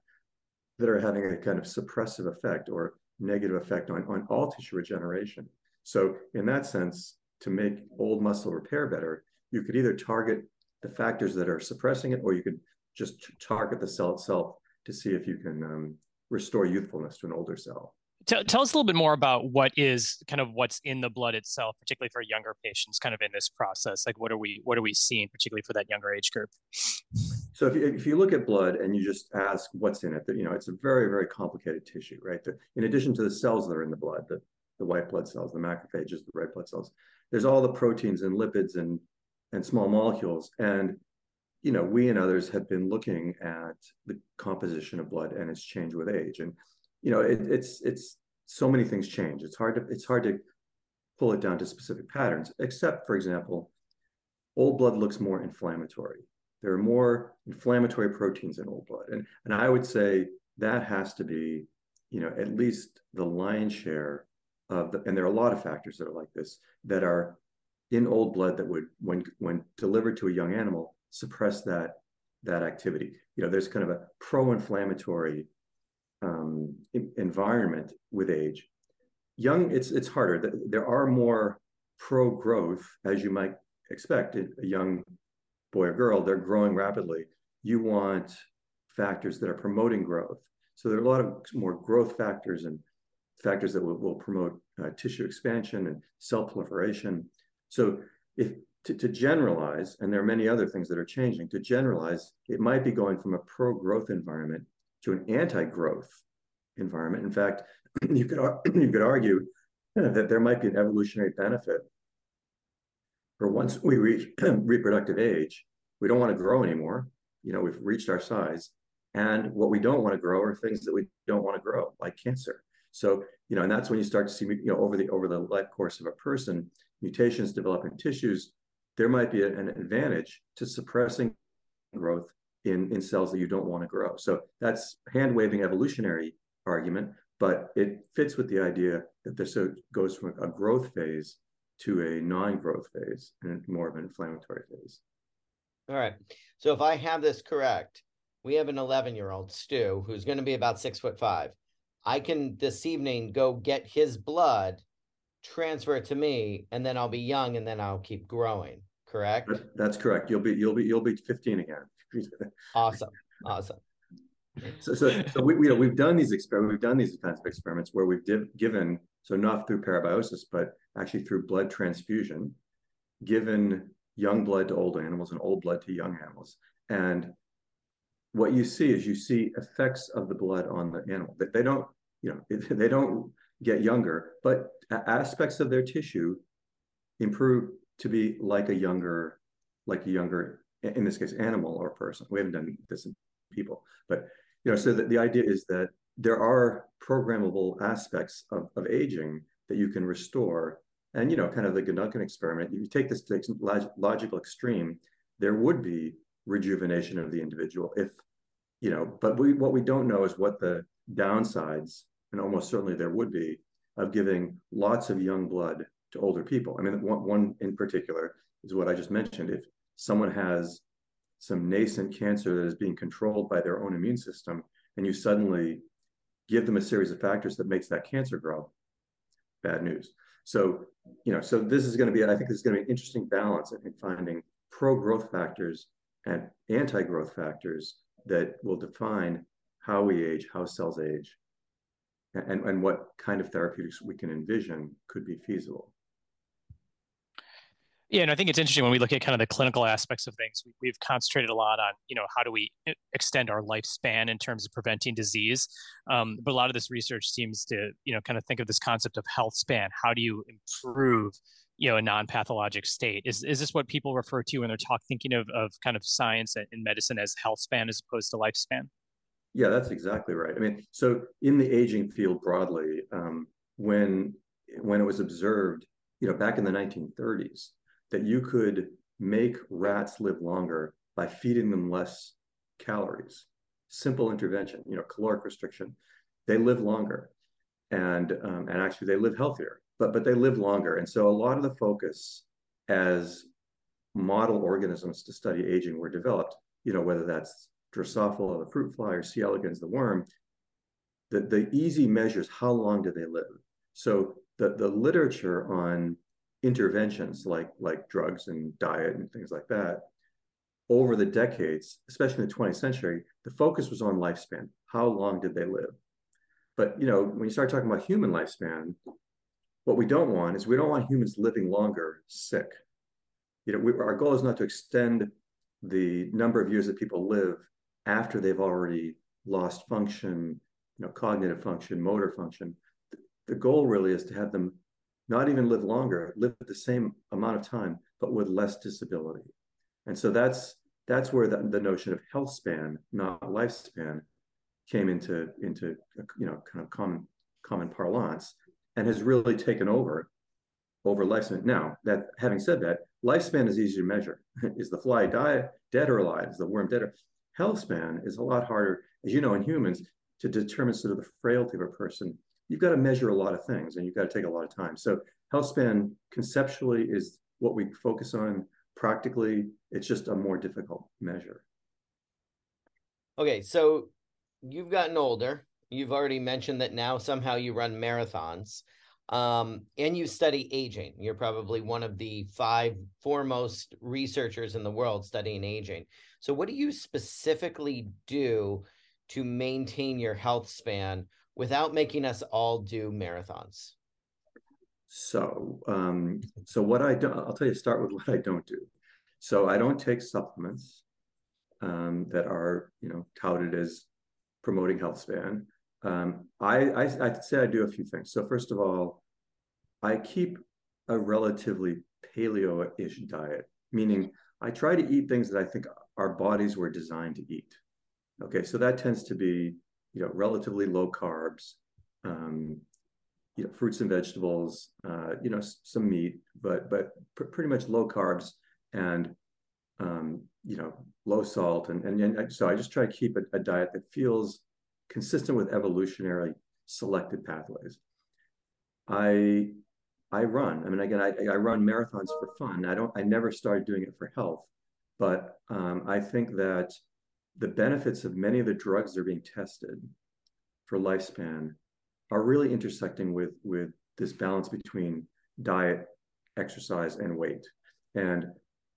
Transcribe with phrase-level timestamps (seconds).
[0.79, 4.77] that are having a kind of suppressive effect or negative effect on, on all tissue
[4.77, 5.47] regeneration.
[5.83, 10.45] So in that sense, to make old muscle repair better, you could either target
[10.83, 12.61] the factors that are suppressing it, or you could
[12.97, 15.95] just target the cell itself to see if you can um,
[16.31, 17.95] restore youthfulness to an older cell.
[18.27, 21.35] Tell, us a little bit more about what is kind of what's in the blood
[21.35, 24.07] itself, particularly for younger patients, kind of in this process.
[24.07, 26.51] Like, what are we what are we seeing, particularly for that younger age group?
[27.53, 30.25] So, if you, if you look at blood and you just ask what's in it,
[30.29, 32.43] you know, it's a very very complicated tissue, right?
[32.45, 34.41] The, in addition to the cells that are in the blood, the
[34.79, 36.91] the white blood cells, the macrophages, the red blood cells,
[37.31, 39.01] there's all the proteins and lipids and
[39.53, 40.51] and small molecules.
[40.59, 40.97] And
[41.63, 45.63] you know, we and others have been looking at the composition of blood and its
[45.63, 46.41] change with age.
[46.41, 46.55] And
[47.03, 49.43] you know, it, it's it's so many things change.
[49.43, 50.39] It's hard to it's hard to
[51.19, 52.53] pull it down to specific patterns.
[52.59, 53.71] Except, for example,
[54.57, 56.21] old blood looks more inflammatory.
[56.63, 60.27] There are more inflammatory proteins in old blood, and and I would say
[60.59, 61.65] that has to be,
[62.11, 64.27] you know, at least the lion's share
[64.69, 65.03] of the.
[65.07, 67.39] And there are a lot of factors that are like this that are
[67.91, 71.95] in old blood that would, when when delivered to a young animal, suppress that
[72.43, 73.13] that activity.
[73.37, 75.47] You know, there's kind of a pro-inflammatory
[76.23, 76.75] um,
[77.17, 78.67] environment with age.
[79.37, 80.53] Young, it's it's harder.
[80.69, 81.61] There are more
[81.99, 83.55] pro-growth, as you might
[83.91, 84.35] expect.
[84.37, 85.03] A young
[85.73, 87.25] boy or girl, they're growing rapidly.
[87.63, 88.37] You want
[88.97, 90.39] factors that are promoting growth.
[90.75, 92.79] So there are a lot of more growth factors and
[93.43, 97.25] factors that will, will promote uh, tissue expansion and cell proliferation.
[97.69, 98.01] So
[98.37, 98.53] if
[98.85, 102.61] to, to, generalize, and there are many other things that are changing, to generalize, it
[102.61, 104.65] might be going from a pro-growth environment
[105.05, 106.09] to an anti-growth
[106.77, 107.25] environment.
[107.25, 107.63] In fact,
[108.11, 108.39] you could
[108.75, 109.47] you could argue
[109.97, 111.83] that there might be an evolutionary benefit
[113.41, 115.65] for once we reach reproductive age,
[116.01, 117.09] we don't want to grow anymore.
[117.43, 118.69] You know, we've reached our size,
[119.15, 121.95] and what we don't want to grow are things that we don't want to grow,
[122.01, 122.63] like cancer.
[122.93, 125.27] So, you know, and that's when you start to see, you know, over the over
[125.27, 128.53] the life course of a person, mutations developing tissues.
[128.99, 131.35] There might be an advantage to suppressing
[131.95, 132.27] growth
[132.65, 134.17] in in cells that you don't want to grow.
[134.17, 136.35] So that's hand waving evolutionary
[136.67, 139.57] argument, but it fits with the idea that this
[139.93, 141.37] goes from a growth phase
[141.81, 145.01] to a non-growth phase and more of an inflammatory phase.
[145.89, 146.15] All right.
[146.59, 148.03] So if I have this correct,
[148.45, 151.51] we have an 11 year old Stu who's going to be about six foot five.
[152.05, 154.81] I can this evening go get his blood,
[155.45, 158.83] transfer it to me, and then I'll be young and then I'll keep growing.
[159.07, 159.51] Correct?
[159.75, 160.31] That's correct.
[160.31, 161.85] You'll be you'll be you'll be 15 again.
[162.75, 163.11] awesome.
[163.45, 163.79] Awesome.
[164.81, 167.41] So, so, so we, we, you know, we've done these experiments, we've done these kinds
[167.41, 172.55] of experiments where we've div- given, so not through parabiosis, but actually through blood transfusion,
[173.25, 176.57] given young blood to old animals and old blood to young animals.
[176.89, 177.33] And
[178.33, 181.37] what you see is you see effects of the blood on the animal.
[181.39, 181.87] That they don't,
[182.23, 186.37] you know, they don't get younger, but aspects of their tissue
[187.21, 189.39] improve to be like a younger,
[189.87, 192.27] like a younger, in this case, animal or person.
[192.31, 193.15] We haven't done this in
[193.53, 194.27] people, but
[194.65, 199.43] you know, so the, the idea is that there are programmable aspects of, of aging
[199.69, 200.81] that you can restore.
[201.15, 204.39] And, you know, kind of the Gedanken experiment, If you take this to log- logical
[204.39, 204.99] extreme,
[205.39, 206.15] there would be
[206.47, 208.11] rejuvenation of the individual if,
[208.81, 210.85] you know, but we, what we don't know is what the
[211.15, 213.59] downsides, and almost certainly there would be,
[213.97, 216.77] of giving lots of young blood to older people.
[216.79, 219.51] I mean, one, one in particular is what I just mentioned.
[219.51, 219.65] If
[220.01, 220.81] someone has
[221.41, 224.65] some nascent cancer that is being controlled by their own immune system,
[224.97, 225.81] and you suddenly
[226.49, 228.71] give them a series of factors that makes that cancer grow,
[229.63, 230.15] bad news.
[230.45, 230.87] So,
[231.27, 232.85] you know, so this is going to be, I think this is going to be
[232.87, 234.43] an interesting balance in finding
[234.73, 235.89] pro-growth factors
[236.25, 239.45] and anti-growth factors that will define
[239.81, 241.37] how we age, how cells age,
[242.35, 245.93] and, and what kind of therapeutics we can envision could be feasible.
[248.11, 250.27] Yeah, and I think it's interesting when we look at kind of the clinical aspects
[250.27, 250.65] of things.
[250.83, 252.73] We, have concentrated a lot on, you know, how do we
[253.13, 255.69] extend our lifespan in terms of preventing disease.
[256.11, 258.67] Um, but a lot of this research seems to, you know, kind of think of
[258.67, 259.91] this concept of health span.
[260.03, 261.35] How do you improve,
[261.79, 263.23] you know, a non-pathologic state?
[263.27, 266.05] Is is this what people refer to when they're talk thinking of of kind of
[266.05, 268.89] science and medicine as health span as opposed to lifespan?
[269.55, 270.55] Yeah, that's exactly right.
[270.57, 274.35] I mean, so in the aging field broadly, um, when
[274.81, 275.87] when it was observed,
[276.19, 277.69] you know, back in the 1930s
[278.11, 278.89] that you could
[279.19, 282.35] make rats live longer by feeding them less
[282.79, 283.47] calories.
[283.89, 285.97] Simple intervention, you know, caloric restriction.
[286.47, 287.31] They live longer,
[287.91, 290.97] and um, and actually they live healthier, but but they live longer.
[290.97, 292.45] And so a lot of the focus
[292.89, 293.45] as
[294.15, 296.55] model organisms to study aging were developed.
[296.85, 299.43] You know, whether that's Drosophila, the fruit fly, or C.
[299.43, 300.25] elegans, the worm.
[301.31, 303.45] The, the easy measures how long do they live.
[303.93, 306.17] So the, the literature on
[306.63, 310.03] interventions like like drugs and diet and things like that
[310.91, 315.41] over the decades especially in the 20th century the focus was on lifespan how long
[315.41, 315.95] did they live?
[316.77, 318.95] But you know when you start talking about human lifespan
[319.85, 322.71] what we don't want is we don't want humans living longer sick.
[323.67, 325.31] You know we, our goal is not to extend
[325.83, 327.57] the number of years that people live
[328.07, 329.15] after they've already
[329.47, 330.61] lost function
[330.99, 332.75] you know cognitive function motor function.
[333.47, 334.75] The goal really is to have them
[335.31, 339.49] not even live longer, live the same amount of time, but with less disability.
[340.07, 340.75] And so that's
[341.07, 344.21] that's where the, the notion of health span, not lifespan,
[344.91, 345.97] came into into
[346.39, 347.27] you know kind of common
[347.65, 348.55] common parlance
[348.97, 350.29] and has really taken over
[351.05, 351.65] over lifespan.
[351.65, 354.43] Now that having said that, lifespan is easy to measure.
[354.77, 356.49] is the fly die, dead or alive?
[356.51, 357.15] Is the worm dead or
[357.57, 360.03] health span is a lot harder, as you know, in humans,
[360.41, 362.37] to determine sort of the frailty of a person
[362.71, 364.63] you've got to measure a lot of things and you've got to take a lot
[364.63, 364.97] of time.
[364.97, 365.19] So
[365.51, 368.65] health span conceptually is what we focus on
[368.97, 369.67] practically.
[369.91, 371.65] It's just a more difficult measure.
[373.39, 374.11] Okay, so
[374.63, 375.67] you've gotten older.
[375.91, 378.83] You've already mentioned that now somehow you run marathons.
[379.31, 381.15] Um, and you study aging.
[381.19, 386.07] You're probably one of the five foremost researchers in the world studying aging.
[386.41, 388.83] So, what do you specifically do
[389.29, 393.93] to maintain your health span without making us all do marathons?
[395.09, 398.87] So, um, so what I do, I'll tell you, start with what I don't do.
[399.39, 401.03] So, I don't take supplements
[401.83, 404.05] um, that are, you know, touted as
[404.63, 405.67] promoting health span.
[406.03, 408.33] Um, I, I, I'd say I do a few things.
[408.33, 409.23] So first of all,
[410.03, 410.59] I keep
[411.09, 411.99] a relatively
[412.37, 414.31] paleo-ish diet, meaning
[414.61, 417.75] I try to eat things that I think our bodies were designed to eat.
[418.43, 419.75] Okay, so that tends to be,
[420.15, 421.75] you know, relatively low carbs,
[422.25, 422.81] um,
[423.57, 427.89] you know, fruits and vegetables, uh, you know, some meat, but but pr- pretty much
[427.89, 428.53] low carbs
[428.93, 429.35] and
[430.01, 430.95] um, you know,
[431.27, 434.11] low salt, and, and and so I just try to keep a, a diet that
[434.11, 434.61] feels
[435.11, 436.55] consistent with evolutionary
[436.87, 437.99] selected pathways.
[439.09, 439.73] I
[440.33, 440.85] I run.
[440.87, 442.85] I mean, again, I, I run marathons for fun.
[442.85, 443.13] I don't.
[443.17, 444.65] I never started doing it for health,
[445.19, 446.93] but um, I think that
[447.59, 450.01] the benefits of many of the drugs that are being tested
[450.87, 451.75] for lifespan
[452.31, 455.27] are really intersecting with with this balance between
[455.63, 456.07] diet,
[456.59, 457.67] exercise, and weight.
[458.15, 458.47] And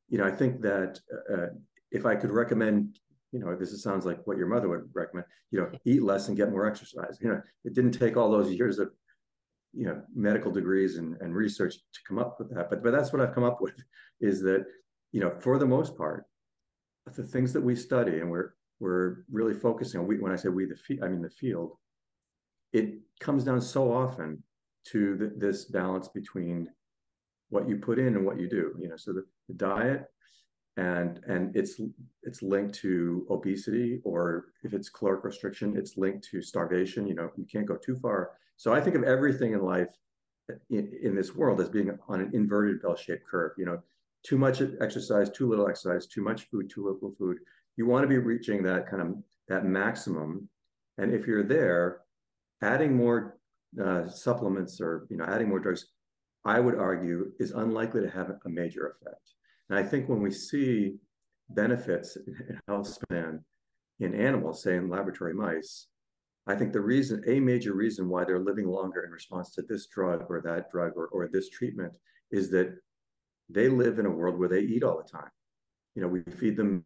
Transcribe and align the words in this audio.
you 0.10 0.18
know, 0.18 0.26
I 0.26 0.32
think 0.32 0.62
that 0.62 1.00
uh, 1.32 1.48
if 1.92 2.06
I 2.06 2.16
could 2.16 2.32
recommend 2.32 3.00
you 3.34 3.40
know, 3.40 3.56
this 3.56 3.82
sounds 3.82 4.06
like 4.06 4.26
what 4.26 4.38
your 4.38 4.48
mother 4.48 4.70
would 4.70 4.88
recommend, 4.94 5.26
you 5.50 5.60
know, 5.60 5.72
eat 5.86 6.04
less 6.04 6.28
and 6.28 6.38
get 6.38 6.52
more 6.52 6.68
exercise. 6.68 7.18
You 7.20 7.30
know, 7.30 7.42
it 7.66 7.74
didn't 7.74 7.94
take 7.94 8.16
all 8.16 8.30
those 8.30 8.54
years 8.54 8.78
of, 8.78 8.92
you 9.74 9.88
know, 9.88 10.04
medical 10.16 10.52
degrees 10.52 10.98
and, 10.98 11.18
and 11.20 11.36
research 11.36 11.74
to 11.74 12.00
come 12.08 12.20
up 12.20 12.38
with 12.38 12.54
that. 12.54 12.70
But 12.70 12.84
but 12.84 12.92
that's 12.92 13.12
what 13.12 13.22
I've 13.24 13.34
come 13.34 13.44
up 13.44 13.60
with 13.60 13.74
is 14.22 14.42
that, 14.44 14.66
you 15.12 15.20
know, 15.20 15.34
for 15.40 15.58
the 15.58 15.66
most 15.66 15.98
part, 15.98 16.26
the 17.12 17.24
things 17.24 17.54
that 17.54 17.62
we 17.62 17.76
study 17.76 18.20
and 18.20 18.30
we're 18.30 18.52
we're 18.80 19.24
really 19.32 19.54
focusing 19.54 20.00
on 20.00 20.08
we 20.08 20.20
when 20.20 20.32
I 20.32 20.36
say 20.36 20.50
we 20.50 20.66
the 20.66 21.00
I 21.04 21.08
mean 21.08 21.22
the 21.22 21.30
field, 21.30 21.78
it 22.72 22.96
comes 23.20 23.44
down 23.44 23.62
so 23.62 23.94
often 23.94 24.44
to 24.88 25.16
the, 25.16 25.34
this 25.38 25.66
balance 25.66 26.08
between 26.08 26.70
what 27.50 27.70
you 27.70 27.78
put 27.78 28.00
in 28.00 28.16
and 28.16 28.26
what 28.26 28.40
you 28.40 28.50
do. 28.50 28.76
You 28.80 28.90
know, 28.90 28.98
so 28.98 29.14
the, 29.14 29.24
the 29.48 29.54
diet 29.54 30.08
and 30.78 31.20
and 31.28 31.56
it's 31.56 31.80
it's 32.24 32.42
linked 32.42 32.74
to 32.74 33.28
obesity 33.30 34.02
or 34.04 34.46
if 34.64 34.74
it's 34.74 34.90
caloric 34.90 35.24
restriction 35.24 35.78
it's 35.78 35.98
linked 35.98 36.28
to 36.28 36.42
starvation 36.42 37.08
you 37.08 37.14
know 37.14 37.30
you 37.38 37.46
can't 37.46 37.68
go 37.68 37.76
too 37.76 37.96
far 37.96 38.32
so 38.58 38.74
i 38.74 38.82
think 38.82 38.96
of 38.96 39.04
everything 39.04 39.54
in 39.54 39.62
life 39.62 39.90
in, 40.72 40.92
in 41.04 41.16
this 41.16 41.36
world 41.36 41.62
as 41.62 41.70
being 41.70 41.96
on 42.08 42.22
an 42.22 42.32
inverted 42.34 42.82
bell-shaped 42.82 43.26
curve 43.30 43.52
you 43.56 43.66
know 43.66 43.80
too 44.24 44.38
much 44.38 44.62
exercise 44.82 45.30
too 45.30 45.50
little 45.50 45.68
exercise 45.68 46.08
too 46.08 46.24
much 46.24 46.44
food 46.50 46.70
too 46.70 46.86
little 46.86 47.16
food. 47.18 47.40
You 47.76 47.86
want 47.86 48.04
to 48.04 48.08
be 48.08 48.18
reaching 48.18 48.64
that 48.64 48.90
kind 48.90 49.02
of 49.02 49.16
that 49.50 49.66
maximum. 49.66 50.48
And 50.98 51.14
if 51.14 51.28
you're 51.28 51.44
there 51.44 52.02
adding 52.62 52.96
more 52.96 53.38
uh, 53.84 54.08
supplements 54.08 54.80
or 54.80 55.08
you 55.10 55.18
know 55.18 55.26
adding 55.26 55.50
more 55.50 55.60
drugs 55.60 55.88
i 56.46 56.60
would 56.60 56.76
argue 56.76 57.32
is 57.40 57.52
unlikely 57.52 58.02
to 58.02 58.10
have 58.10 58.30
a 58.46 58.50
major 58.50 58.88
effect. 58.88 59.32
And 59.70 59.80
I 59.80 59.84
think 59.84 60.10
when 60.10 60.22
we 60.22 60.32
see 60.32 60.96
benefits 61.50 62.16
in 62.16 62.60
health 62.68 62.88
span 62.88 63.44
in 64.00 64.14
animals, 64.14 64.64
say 64.64 64.76
in 64.76 64.90
laboratory 64.90 65.34
mice, 65.34 65.88
I 66.46 66.56
think 66.56 66.74
the 66.74 66.82
reason, 66.82 67.24
a 67.28 67.40
major 67.40 67.74
reason 67.74 68.10
why 68.10 68.26
they're 68.26 68.40
living 68.40 68.68
longer 68.68 69.04
in 69.06 69.12
response 69.12 69.52
to 69.52 69.62
this 69.62 69.88
drug 69.88 70.26
or 70.30 70.42
that 70.42 70.70
drug 70.70 70.94
or, 70.98 71.08
or 71.08 71.30
this 71.32 71.50
treatment 71.50 71.96
is 72.32 72.50
that 72.52 72.76
they 73.50 73.70
live 73.70 74.00
in 74.00 74.06
a 74.06 74.12
world 74.12 74.38
where 74.38 74.50
they 74.50 74.62
eat 74.62 74.84
all 74.84 74.98
the 74.98 75.10
time. 75.10 75.30
You 75.96 76.02
know, 76.02 76.08
we 76.08 76.22
feed 76.24 76.58
them 76.58 76.86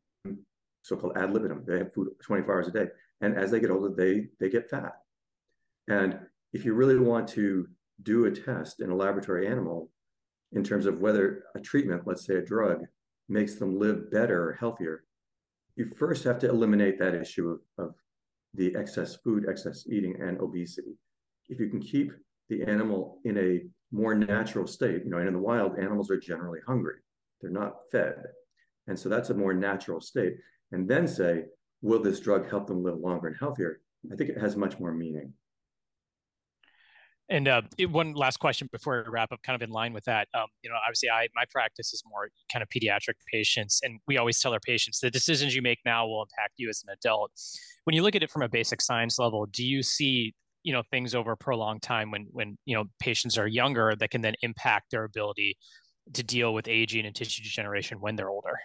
so-called 0.81 1.17
ad 1.17 1.33
libitum. 1.33 1.63
They 1.65 1.79
have 1.79 1.93
food 1.93 2.09
24 2.21 2.53
hours 2.53 2.67
a 2.67 2.71
day. 2.71 2.87
And 3.21 3.35
as 3.37 3.51
they 3.51 3.59
get 3.59 3.71
older, 3.71 3.93
they 3.95 4.27
they 4.39 4.49
get 4.49 4.69
fat. 4.69 4.93
And 5.87 6.19
if 6.53 6.65
you 6.65 6.73
really 6.73 6.97
want 6.97 7.27
to 7.29 7.67
do 8.03 8.25
a 8.25 8.31
test 8.31 8.81
in 8.81 8.89
a 8.89 8.95
laboratory 8.95 9.47
animal, 9.47 9.89
in 10.53 10.63
terms 10.63 10.85
of 10.85 11.01
whether 11.01 11.43
a 11.55 11.59
treatment, 11.59 12.03
let's 12.05 12.25
say 12.25 12.35
a 12.35 12.45
drug, 12.45 12.85
makes 13.27 13.55
them 13.55 13.77
live 13.77 14.11
better 14.11 14.49
or 14.49 14.53
healthier, 14.53 15.03
you 15.75 15.89
first 15.97 16.23
have 16.23 16.39
to 16.39 16.49
eliminate 16.49 16.97
that 16.99 17.15
issue 17.15 17.49
of, 17.49 17.85
of 17.85 17.95
the 18.53 18.75
excess 18.75 19.15
food, 19.15 19.45
excess 19.49 19.85
eating, 19.87 20.15
and 20.21 20.39
obesity. 20.39 20.97
If 21.49 21.59
you 21.59 21.69
can 21.69 21.81
keep 21.81 22.11
the 22.49 22.63
animal 22.63 23.19
in 23.25 23.37
a 23.37 23.65
more 23.91 24.15
natural 24.15 24.67
state, 24.67 25.03
you 25.03 25.09
know, 25.09 25.17
and 25.17 25.27
in 25.27 25.33
the 25.33 25.39
wild, 25.39 25.77
animals 25.79 26.11
are 26.11 26.19
generally 26.19 26.59
hungry. 26.67 26.95
They're 27.41 27.51
not 27.51 27.75
fed. 27.91 28.23
And 28.87 28.97
so 28.97 29.09
that's 29.09 29.29
a 29.29 29.33
more 29.33 29.53
natural 29.53 30.01
state. 30.01 30.35
And 30.71 30.87
then 30.87 31.07
say, 31.07 31.45
will 31.81 32.01
this 32.01 32.19
drug 32.19 32.49
help 32.49 32.67
them 32.67 32.83
live 32.83 32.97
longer 32.97 33.27
and 33.27 33.37
healthier? 33.37 33.81
I 34.11 34.15
think 34.15 34.29
it 34.29 34.39
has 34.39 34.55
much 34.55 34.79
more 34.79 34.91
meaning. 34.91 35.33
And 37.29 37.49
uh, 37.49 37.61
one 37.89 38.13
last 38.13 38.37
question 38.37 38.69
before 38.71 39.03
we 39.05 39.11
wrap 39.11 39.33
up, 39.33 39.41
kind 39.43 39.61
of 39.61 39.67
in 39.67 39.73
line 39.73 39.91
with 39.91 40.05
that. 40.05 40.29
Um, 40.33 40.45
you 40.63 40.69
know, 40.69 40.77
obviously, 40.85 41.09
I 41.09 41.27
my 41.35 41.43
practice 41.51 41.91
is 41.91 42.01
more 42.09 42.29
kind 42.51 42.63
of 42.63 42.69
pediatric 42.69 43.15
patients, 43.31 43.81
and 43.83 43.99
we 44.07 44.17
always 44.17 44.39
tell 44.39 44.53
our 44.53 44.61
patients 44.61 45.01
the 45.01 45.11
decisions 45.11 45.53
you 45.53 45.61
make 45.61 45.79
now 45.85 46.07
will 46.07 46.21
impact 46.21 46.53
you 46.55 46.69
as 46.69 46.83
an 46.87 46.93
adult. 46.93 47.31
When 47.83 47.95
you 47.95 48.01
look 48.01 48.15
at 48.15 48.23
it 48.23 48.31
from 48.31 48.43
a 48.43 48.49
basic 48.49 48.81
science 48.81 49.19
level, 49.19 49.45
do 49.45 49.65
you 49.65 49.83
see 49.83 50.35
you 50.67 50.73
know 50.73 50.83
things 50.91 51.15
over 51.15 51.31
a 51.31 51.37
prolonged 51.37 51.81
time 51.81 52.11
when 52.11 52.27
when 52.31 52.57
you 52.65 52.75
know 52.75 52.83
patients 52.99 53.37
are 53.37 53.47
younger 53.47 53.95
that 53.95 54.09
can 54.09 54.19
then 54.19 54.35
impact 54.41 54.91
their 54.91 55.05
ability 55.05 55.57
to 56.11 56.23
deal 56.23 56.53
with 56.53 56.67
aging 56.67 57.05
and 57.05 57.15
tissue 57.15 57.41
degeneration 57.41 58.01
when 58.01 58.17
they're 58.17 58.29
older? 58.29 58.57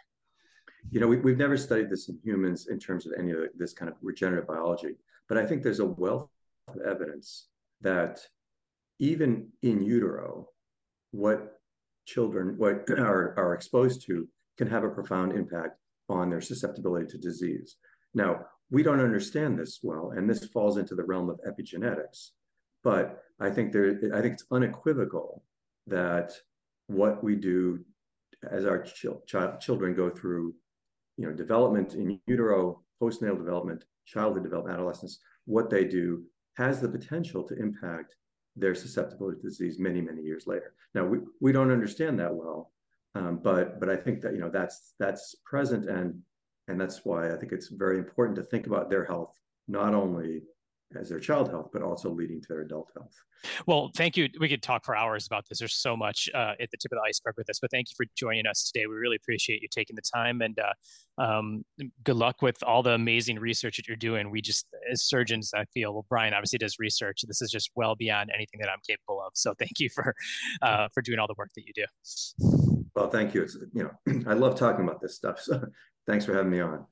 You 0.91 0.99
know, 0.99 1.07
we, 1.07 1.19
we've 1.19 1.39
never 1.39 1.57
studied 1.57 1.91
this 1.91 2.09
in 2.09 2.19
humans 2.25 2.67
in 2.67 2.81
terms 2.81 3.07
of 3.07 3.13
any 3.17 3.31
of 3.31 3.39
this 3.57 3.73
kind 3.73 3.89
of 3.89 3.97
regenerative 4.03 4.49
biology, 4.49 4.97
but 5.29 5.39
I 5.39 5.47
think 5.47 5.63
there's 5.63 5.79
a 5.79 5.87
wealth 5.87 6.29
of 6.67 6.81
evidence 6.81 7.47
that 7.83 8.19
even 8.99 9.51
in 9.63 9.81
utero, 9.81 10.49
what 11.13 11.61
children 12.05 12.57
what 12.59 12.91
are, 12.99 13.39
are 13.39 13.55
exposed 13.55 14.05
to 14.07 14.29
can 14.59 14.67
have 14.67 14.83
a 14.83 14.91
profound 14.91 15.33
impact 15.33 15.79
on 16.09 16.31
their 16.31 16.41
susceptibility 16.41 17.07
to 17.07 17.19
disease. 17.19 17.77
Now, 18.13 18.47
we 18.73 18.83
don't 18.83 19.01
understand 19.01 19.59
this 19.59 19.81
well, 19.83 20.15
and 20.17 20.29
this 20.29 20.47
falls 20.47 20.79
into 20.79 20.95
the 20.95 21.05
realm 21.05 21.29
of 21.29 21.39
epigenetics. 21.47 22.31
But 22.83 23.23
I 23.39 23.51
think 23.51 23.71
there, 23.71 24.01
I 24.15 24.23
think 24.23 24.33
it's 24.33 24.47
unequivocal 24.51 25.45
that 25.87 26.33
what 26.87 27.23
we 27.23 27.37
do 27.37 27.85
as 28.51 28.65
our 28.65 28.83
ch- 28.83 29.07
ch- 29.27 29.61
children 29.61 29.95
go 29.95 30.09
through, 30.09 30.55
you 31.19 31.27
know, 31.27 31.35
development 31.35 31.95
in 31.95 32.19
utero, 32.27 32.83
postnatal 33.01 33.37
development, 33.37 33.85
childhood 34.07 34.43
development, 34.43 34.75
adolescence, 34.75 35.21
what 35.45 35.69
they 35.69 35.85
do 35.85 36.23
has 36.57 36.81
the 36.81 36.89
potential 36.89 37.45
to 37.45 37.55
impact 37.57 38.17
their 38.57 38.75
susceptibility 38.75 39.39
to 39.43 39.49
disease 39.49 39.79
many, 39.79 40.01
many 40.01 40.23
years 40.23 40.47
later. 40.47 40.75
Now, 40.95 41.05
we, 41.05 41.19
we 41.43 41.53
don't 41.53 41.71
understand 41.71 42.19
that 42.21 42.35
well, 42.35 42.73
um, 43.15 43.39
but 43.43 43.79
but 43.81 43.91
I 43.91 43.97
think 43.97 44.23
that 44.23 44.33
you 44.33 44.41
know 44.41 44.51
that's 44.51 44.95
that's 44.99 45.35
present 45.45 45.85
and 45.91 46.23
and 46.69 46.81
that's 46.81 47.05
why 47.05 47.33
I 47.33 47.37
think 47.37 47.53
it's 47.53 47.69
very 47.69 47.99
important 47.99 48.37
to 48.37 48.43
think 48.45 48.67
about 48.67 48.91
their 48.91 49.05
health 49.05 49.39
not 49.69 49.95
only 49.95 50.43
as 50.99 51.09
their 51.09 51.21
child 51.21 51.49
health, 51.49 51.71
but 51.73 51.83
also 51.83 52.11
leading 52.11 52.41
to 52.41 52.47
their 52.49 52.61
adult 52.61 52.91
health. 52.95 53.15
Well, 53.67 53.91
thank 53.97 54.17
you. 54.17 54.29
We 54.39 54.49
could 54.49 54.63
talk 54.63 54.85
for 54.85 54.95
hours 54.95 55.27
about 55.27 55.49
this. 55.49 55.59
There's 55.59 55.75
so 55.75 55.97
much 55.97 56.29
uh, 56.35 56.53
at 56.61 56.71
the 56.71 56.77
tip 56.77 56.93
of 56.93 56.99
the 57.03 57.09
iceberg 57.09 57.35
with 57.37 57.47
this, 57.47 57.59
but 57.61 57.71
thank 57.71 57.89
you 57.89 57.95
for 57.97 58.05
joining 58.15 58.47
us 58.47 58.71
today. 58.71 58.87
We 58.87 58.95
really 58.95 59.17
appreciate 59.17 59.63
you 59.63 59.69
taking 59.71 59.97
the 59.97 60.03
time 60.03 60.43
and 60.43 60.59
uh, 60.59 61.23
um, 61.23 61.65
good 62.05 62.17
luck 62.17 62.43
with 62.43 62.63
all 62.63 62.83
the 62.83 62.93
amazing 62.93 63.39
research 63.39 63.79
that 63.79 63.89
you're 63.89 63.97
doing. 63.97 64.31
We 64.31 64.43
just, 64.43 64.67
as 64.91 65.03
surgeons, 65.03 65.53
I 65.55 65.65
feel, 65.73 65.93
well, 65.93 66.07
Brian 66.09 66.35
obviously 66.35 66.59
does 66.59 66.77
research. 66.79 67.23
This 67.27 67.43
is 67.43 67.51
just 67.51 67.71
well 67.75 67.97
beyond 67.97 68.31
anything 68.35 68.61
that 68.61 68.69
I'm 68.69 68.81
capable 68.87 69.23
of. 69.27 69.33
So 69.35 69.55
thank 69.59 69.79
you 69.79 69.89
for, 69.89 70.15
uh, 70.61 70.89
for 70.95 71.03
doing 71.03 71.19
all 71.19 71.27
the 71.27 71.35
work 71.37 71.51
that 71.57 71.65
you 71.67 71.73
do. 71.75 72.72
Well, 72.95 73.11
thank 73.11 73.35
you. 73.35 73.43
It's 73.43 73.57
you 73.73 73.85
know 73.85 74.23
I 74.27 74.35
love 74.35 74.59
talking 74.59 74.85
about 74.85 75.01
this 75.01 75.15
stuff. 75.17 75.41
So 75.41 75.65
thanks 76.07 76.25
for 76.25 76.35
having 76.35 76.51
me 76.51 76.61
on. 76.61 76.87